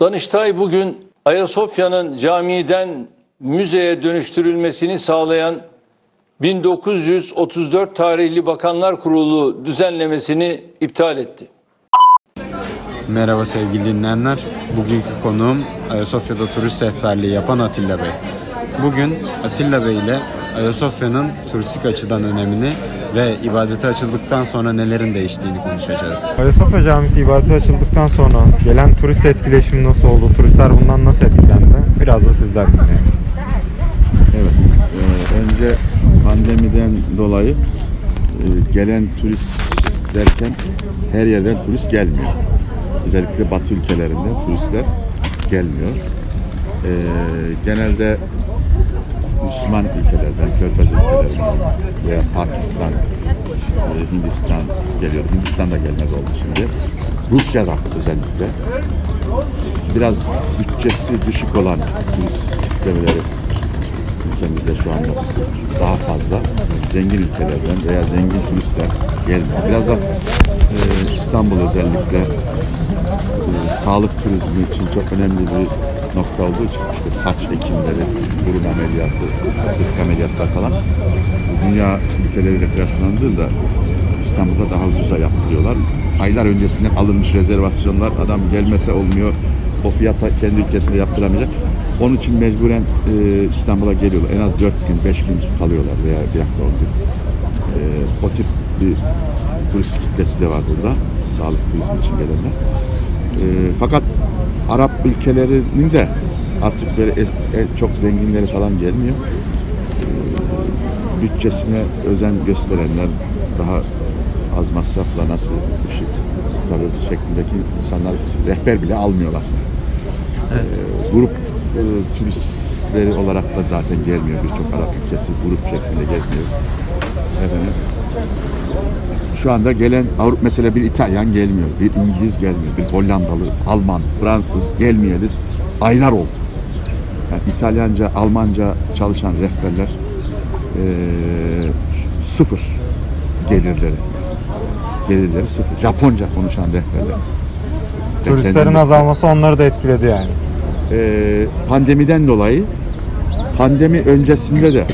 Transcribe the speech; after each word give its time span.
Danıştay 0.00 0.58
bugün 0.58 1.08
Ayasofya'nın 1.24 2.18
camiden 2.18 3.08
müzeye 3.40 4.02
dönüştürülmesini 4.02 4.98
sağlayan 4.98 5.62
1934 6.42 7.96
tarihli 7.96 8.46
Bakanlar 8.46 9.00
Kurulu 9.00 9.64
düzenlemesini 9.64 10.64
iptal 10.80 11.18
etti. 11.18 11.46
Merhaba 13.08 13.46
sevgili 13.46 13.84
dinleyenler. 13.84 14.38
Bugünkü 14.76 15.22
konuğum 15.22 15.64
Ayasofya'da 15.90 16.46
turist 16.46 16.82
rehberliği 16.82 17.32
yapan 17.32 17.58
Atilla 17.58 17.98
Bey. 17.98 18.10
Bugün 18.82 19.14
Atilla 19.44 19.86
Bey 19.86 19.96
ile 19.96 20.18
Ayasofya'nın 20.56 21.30
turistik 21.52 21.84
açıdan 21.86 22.24
önemini 22.24 22.72
ve 23.16 23.36
ibadete 23.44 23.86
açıldıktan 23.86 24.44
sonra 24.44 24.72
nelerin 24.72 25.14
değiştiğini 25.14 25.58
konuşacağız. 25.62 26.20
Ayasofya 26.38 26.82
Camisi 26.82 27.20
ibadete 27.20 27.54
açıldıktan 27.54 28.08
sonra 28.08 28.38
gelen 28.64 28.94
turist 28.94 29.26
etkileşimi 29.26 29.84
nasıl 29.84 30.08
oldu? 30.08 30.30
Turistler 30.36 30.80
bundan 30.80 31.04
nasıl 31.04 31.26
etkilendi? 31.26 31.74
Biraz 32.00 32.28
da 32.28 32.34
sizler 32.34 32.66
dinleyelim. 32.66 33.04
Evet. 34.36 34.52
Ee, 34.96 35.34
önce 35.40 35.74
pandemiden 36.24 36.90
dolayı 37.16 37.50
e, 37.50 38.72
gelen 38.72 39.06
turist 39.20 39.62
derken 40.14 40.50
her 41.12 41.26
yerden 41.26 41.64
turist 41.64 41.90
gelmiyor. 41.90 42.28
Özellikle 43.06 43.50
Batı 43.50 43.74
ülkelerinden 43.74 44.46
turistler 44.46 44.84
gelmiyor. 45.50 45.90
Ee, 46.84 46.90
genelde 47.64 48.16
Müslüman 49.46 49.84
ülkelerden, 49.84 50.58
Körfez 50.58 50.86
ülkelerinden 50.86 51.56
veya 52.08 52.22
Pakistan, 52.34 52.92
e, 52.92 53.98
Hindistan 54.12 54.62
geliyor. 55.00 55.24
Hindistan 55.34 55.70
da 55.70 55.76
gelmez 55.76 56.12
oldu 56.12 56.30
şimdi. 56.42 56.68
Rusya'dan 57.30 57.78
özellikle 57.98 58.46
biraz 59.94 60.16
bütçesi 60.58 61.26
düşük 61.26 61.56
olan 61.56 61.78
turist 62.16 62.50
kitlemeleri 62.60 63.20
ülkemizde 64.26 64.82
şu 64.82 64.92
anda 64.92 65.08
daha 65.80 65.96
fazla 65.96 66.40
zengin 66.92 67.18
ülkelerden 67.18 67.88
veya 67.88 68.02
zengin 68.02 68.42
turistler 68.50 68.88
gelmiyor. 69.26 69.68
Biraz 69.68 69.86
da 69.86 69.92
e, 69.92 71.12
İstanbul 71.14 71.56
özellikle 71.56 72.18
e, 72.18 73.84
sağlık 73.84 74.22
turizmi 74.22 74.62
için 74.72 74.86
çok 74.94 75.12
önemli 75.12 75.38
bir 75.38 75.95
nokta 76.16 76.42
olduğu 76.42 76.64
için 76.70 76.82
işte 76.96 77.20
saç 77.24 77.36
ekimleri, 77.56 78.04
burun 78.46 78.64
ameliyatı, 78.72 79.26
estetik 79.66 80.00
ameliyatlar 80.02 80.46
falan 80.46 80.72
dünya 81.68 81.98
ülkeleriyle 82.24 82.66
kıyaslandığında 82.72 83.48
İstanbul'da 84.24 84.70
daha 84.70 84.86
ucuza 84.86 85.18
yaptırıyorlar. 85.18 85.76
Aylar 86.20 86.46
öncesinden 86.46 86.94
alınmış 86.94 87.34
rezervasyonlar 87.34 88.12
adam 88.24 88.40
gelmese 88.52 88.92
olmuyor. 88.92 89.32
O 89.84 89.90
fiyata 89.90 90.28
kendi 90.40 90.60
ülkesinde 90.60 90.96
yaptıramayacak. 90.96 91.48
Onun 92.00 92.16
için 92.16 92.34
mecburen 92.34 92.82
e, 92.82 93.44
İstanbul'a 93.54 93.92
geliyorlar. 93.92 94.30
En 94.36 94.40
az 94.40 94.60
4 94.60 94.60
gün, 94.88 94.98
5 95.04 95.18
gün 95.18 95.40
kalıyorlar 95.58 95.94
veya 96.04 96.18
bir 96.34 96.40
hafta 96.40 96.62
10 96.62 96.70
gün. 96.80 96.90
E, 97.76 97.82
o 98.26 98.28
tip 98.28 98.46
bir 98.80 98.96
turist 99.72 100.00
kitlesi 100.00 100.40
de 100.40 100.48
var 100.48 100.60
burada. 100.68 100.94
Sağlık 101.38 101.60
turizmi 101.72 102.00
için 102.00 102.14
gelenler. 102.18 102.52
E, 103.42 103.72
fakat 103.80 104.02
Arap 104.70 104.90
ülkelerinin 105.04 105.90
de 105.90 106.08
artık 106.62 106.98
böyle 106.98 107.10
e- 107.10 107.60
e- 107.60 107.66
çok 107.78 107.96
zenginleri 107.96 108.46
falan 108.46 108.78
gelmiyor. 108.78 109.14
E, 110.00 111.22
bütçesine 111.22 111.82
özen 112.06 112.32
gösterenler 112.46 113.08
daha 113.58 113.76
az 114.60 114.70
masrafla 114.74 115.28
nasıl 115.28 115.54
bu 115.54 115.92
şey 115.92 116.06
tutarız 116.62 116.92
şeklindeki 117.00 117.56
insanlar 117.84 118.14
rehber 118.46 118.82
bile 118.82 118.94
almıyorlar. 118.94 119.42
E, 119.42 120.58
grup 121.12 121.30
e, 121.30 121.82
turistleri 122.18 123.14
olarak 123.14 123.44
da 123.44 123.62
zaten 123.70 123.96
gelmiyor 124.06 124.42
birçok 124.44 124.74
Arap 124.76 124.94
ülkesi 125.04 125.28
grup 125.46 125.64
şeklinde 125.64 126.04
gezmiyor. 126.04 126.48
Efendim, 127.44 127.72
şu 129.42 129.52
anda 129.52 129.72
gelen 129.72 130.04
Avrupa 130.20 130.40
mesela 130.42 130.74
bir 130.74 130.82
İtalyan 130.82 131.32
gelmiyor, 131.32 131.68
bir 131.80 131.90
İngiliz 132.02 132.38
gelmiyor, 132.38 132.72
bir 132.78 132.84
Hollandalı, 132.84 133.48
Alman, 133.66 134.00
Fransız 134.20 134.78
gelmeyeli 134.78 135.26
aylar 135.80 136.12
oldu. 136.12 136.26
Yani 137.32 137.42
İtalyanca, 137.56 138.10
Almanca 138.16 138.74
çalışan 138.98 139.32
rehberler 139.32 139.88
eee, 140.76 141.70
sıfır 142.22 142.60
gelirleri. 143.48 143.94
Gelirleri 145.08 145.46
sıfır. 145.48 145.80
Japonca 145.82 146.26
konuşan 146.34 146.64
rehberler. 146.66 147.16
Turistlerin 148.24 148.74
azalması 148.74 149.26
onları 149.26 149.58
da 149.58 149.64
etkiledi 149.64 150.06
yani. 150.06 150.28
e, 150.92 151.46
pandemiden 151.68 152.28
dolayı 152.28 152.64
pandemi 153.58 154.00
öncesinde 154.00 154.74
de 154.74 154.84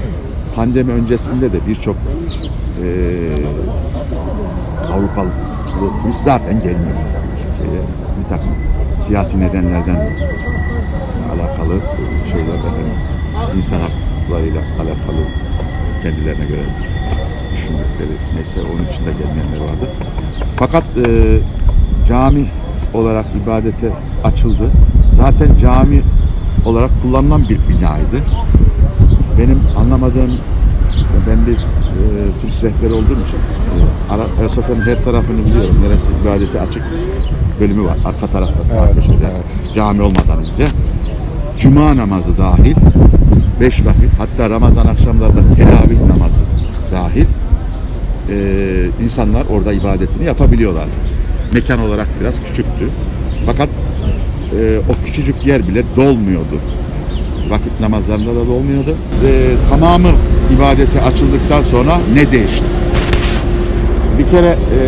pandemi 0.57 0.93
öncesinde 0.93 1.53
de 1.53 1.57
birçok 1.69 1.97
e, 2.83 2.89
Avrupalı 4.93 5.29
turist 6.03 6.25
zaten 6.25 6.55
gelmiyor 6.55 6.97
Türkiye'ye. 7.37 7.83
Bir 8.19 8.29
takım 8.29 8.53
siyasi 9.07 9.41
nedenlerden 9.41 9.97
alakalı 11.33 11.81
şeyler 12.33 12.55
efendim 12.55 12.87
insan 13.57 13.81
haklarıyla 13.81 14.61
alakalı 14.61 15.23
kendilerine 16.03 16.45
göre 16.45 16.63
düşündükleri 17.55 18.17
neyse 18.35 18.61
onun 18.61 18.87
için 18.93 19.07
de 19.07 19.11
gelmeyenler 19.13 19.61
vardı. 19.61 19.91
Fakat 20.57 20.85
e, 21.07 21.39
cami 22.09 22.47
olarak 22.95 23.27
ibadete 23.45 23.91
açıldı. 24.25 24.71
Zaten 25.17 25.57
cami 25.57 26.03
olarak 26.65 26.91
kullanılan 27.03 27.43
bir 27.49 27.59
binaydı. 27.69 28.19
Benim 29.39 29.61
anlamadığım 29.79 30.31
ben 31.31 31.47
bir 31.47 31.53
e, 31.53 31.59
turist 32.41 32.65
rehberi 32.65 32.93
olduğum 32.93 33.19
için 33.29 33.39
e, 33.39 34.41
Ayasofya'nın 34.41 34.87
her 34.87 35.05
tarafını 35.05 35.47
biliyorum. 35.47 35.77
Neresi 35.83 36.07
ibadete 36.23 36.61
açık 36.61 36.83
bölümü 37.61 37.85
var. 37.85 37.97
Arka 38.05 38.27
tarafta 38.27 38.55
Evet, 38.75 39.11
evet. 39.23 39.75
Cami 39.75 40.03
olmadan 40.03 40.39
önce. 40.39 40.73
Cuma 41.59 41.97
namazı 41.97 42.39
dahil 42.39 42.75
beş 43.61 43.81
vakit 43.81 44.11
hatta 44.19 44.51
Ramazan 44.51 44.87
akşamlarda 44.87 45.55
teravih 45.57 46.01
namazı 46.01 46.41
dahil 46.93 47.25
e, 48.31 49.05
insanlar 49.05 49.47
orada 49.51 49.73
ibadetini 49.73 50.25
yapabiliyorlar. 50.25 50.87
Mekan 51.53 51.81
olarak 51.81 52.09
biraz 52.21 52.37
küçüktü. 52.43 52.89
Fakat 53.47 53.69
e, 54.59 54.79
o 54.89 55.07
küçücük 55.07 55.47
yer 55.47 55.69
bile 55.69 55.83
dolmuyordu. 55.97 56.61
Vakit 57.51 57.81
namazlarında 57.81 58.31
da 58.31 58.47
dolmuyordu. 58.47 58.91
E, 59.27 59.31
tamamı 59.71 60.09
ibadete 60.57 61.03
açıldıktan 61.03 61.63
sonra 61.63 61.99
ne 62.15 62.33
değişti? 62.33 62.65
Bir 64.19 64.31
kere 64.31 64.49
e, 64.49 64.81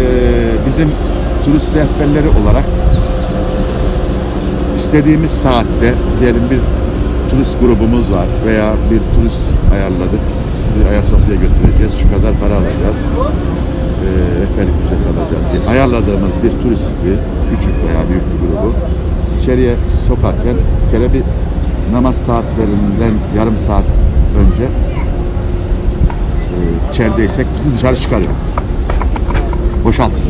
bizim 0.66 0.88
turist 1.44 1.76
rehberleri 1.76 2.28
olarak 2.42 2.64
istediğimiz 4.76 5.30
saatte 5.30 5.94
diyelim 6.20 6.42
bir 6.50 6.60
turist 7.30 7.60
grubumuz 7.60 8.12
var 8.12 8.26
veya 8.46 8.74
bir 8.90 9.00
turist 9.14 9.44
ayarladık. 9.74 10.22
Sizi 10.64 10.88
Ayasofya'ya 10.88 11.40
götüreceğiz. 11.46 11.92
Şu 12.02 12.06
kadar 12.14 12.32
para 12.42 12.54
alacağız. 12.60 12.98
E, 14.06 14.08
rehberlik 14.40 14.76
ücret 14.82 15.04
alacağız 15.10 15.44
diye 15.50 15.60
ayarladığımız 15.72 16.34
bir 16.44 16.52
turisti 16.62 17.10
küçük 17.50 17.74
veya 17.84 18.00
büyük 18.08 18.26
bir 18.30 18.38
grubu 18.42 18.72
içeriye 19.40 19.74
sokarken 20.08 20.56
bir 20.80 20.90
kere 20.92 21.12
bir 21.12 21.22
namaz 21.92 22.16
saatlerinden 22.16 23.14
yarım 23.36 23.56
saat 23.66 23.84
önce 24.38 24.64
e, 26.54 26.58
içerideysek 26.92 27.46
bizi 27.58 27.74
dışarı 27.74 27.96
çıkarıyor. 27.96 28.32
Boşaltın. 29.84 30.22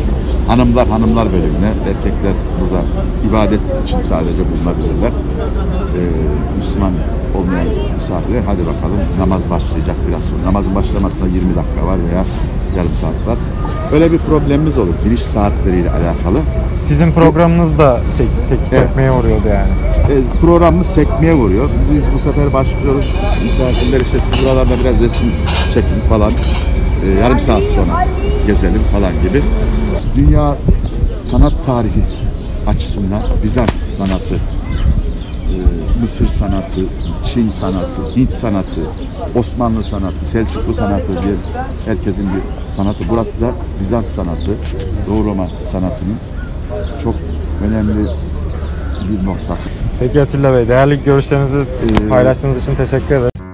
Hanımlar 0.47 0.87
hanımlar 0.87 1.27
bölümüne, 1.33 1.71
erkekler 1.89 2.33
burada 2.61 2.81
ibadet 3.29 3.59
için 3.83 4.01
sadece 4.01 4.41
bulunabilirler. 4.51 5.09
Ee, 5.09 6.01
Müslüman 6.57 6.91
olmayan 7.37 7.67
misafirler 7.95 8.41
hadi 8.45 8.61
bakalım 8.61 8.99
namaz 9.19 9.41
başlayacak 9.49 9.95
biraz 10.07 10.23
sonra. 10.23 10.43
Namazın 10.45 10.75
başlamasına 10.75 11.27
20 11.27 11.55
dakika 11.55 11.87
var 11.87 11.97
veya 12.11 12.25
yarım 12.77 12.91
saat 13.01 13.27
var. 13.27 13.37
Böyle 13.91 14.11
bir 14.11 14.17
problemimiz 14.17 14.77
olur 14.77 14.93
giriş 15.03 15.21
saatleriyle 15.21 15.89
alakalı. 15.89 16.39
Sizin 16.81 17.11
programınız 17.11 17.79
da 17.79 17.99
sek, 18.07 18.27
sek, 18.41 18.59
Evet. 18.59 18.87
sekmeye 18.87 19.11
uğruyordu 19.11 19.47
yani. 19.47 19.69
E, 20.11 20.15
programımız 20.41 20.87
sekmeye 20.87 21.33
vuruyor. 21.33 21.69
Biz 21.93 22.03
bu 22.13 22.19
sefer 22.19 22.53
başlıyoruz. 22.53 23.13
Misafirler 23.43 24.01
işte 24.01 24.17
siz 24.19 24.45
buralarda 24.45 24.73
biraz 24.83 24.95
resim 25.01 25.31
çekin 25.73 26.09
falan. 26.09 26.31
E, 27.05 27.21
yarım 27.21 27.39
saat 27.39 27.63
sonra 27.75 28.07
gezelim 28.47 28.81
falan 28.93 29.11
gibi. 29.23 29.41
Dünya 30.15 30.55
sanat 31.31 31.53
tarihi 31.65 32.03
açısından 32.67 33.21
Bizans 33.43 33.69
sanatı, 33.97 34.35
Mısır 36.01 36.27
sanatı, 36.27 36.81
Çin 37.25 37.49
sanatı, 37.49 38.15
Hint 38.15 38.31
sanatı, 38.31 38.81
Osmanlı 39.35 39.83
sanatı, 39.83 40.25
Selçuklu 40.25 40.73
sanatı 40.73 41.07
diye 41.07 41.35
herkesin 41.85 42.25
bir 42.25 42.73
sanatı. 42.75 43.03
Burası 43.09 43.41
da 43.41 43.51
Bizans 43.81 44.05
sanatı, 44.05 44.51
Doğu 45.07 45.25
Roma 45.25 45.47
sanatının 45.71 46.17
çok 47.03 47.15
önemli 47.67 47.93
bir 49.09 49.25
noktası. 49.25 49.69
Peki 49.99 50.21
Atilla 50.21 50.53
Bey, 50.53 50.67
değerli 50.67 51.03
görüşlerinizi 51.03 51.65
paylaştığınız 52.09 52.57
için 52.57 52.75
teşekkür 52.75 53.15
ederim. 53.15 53.44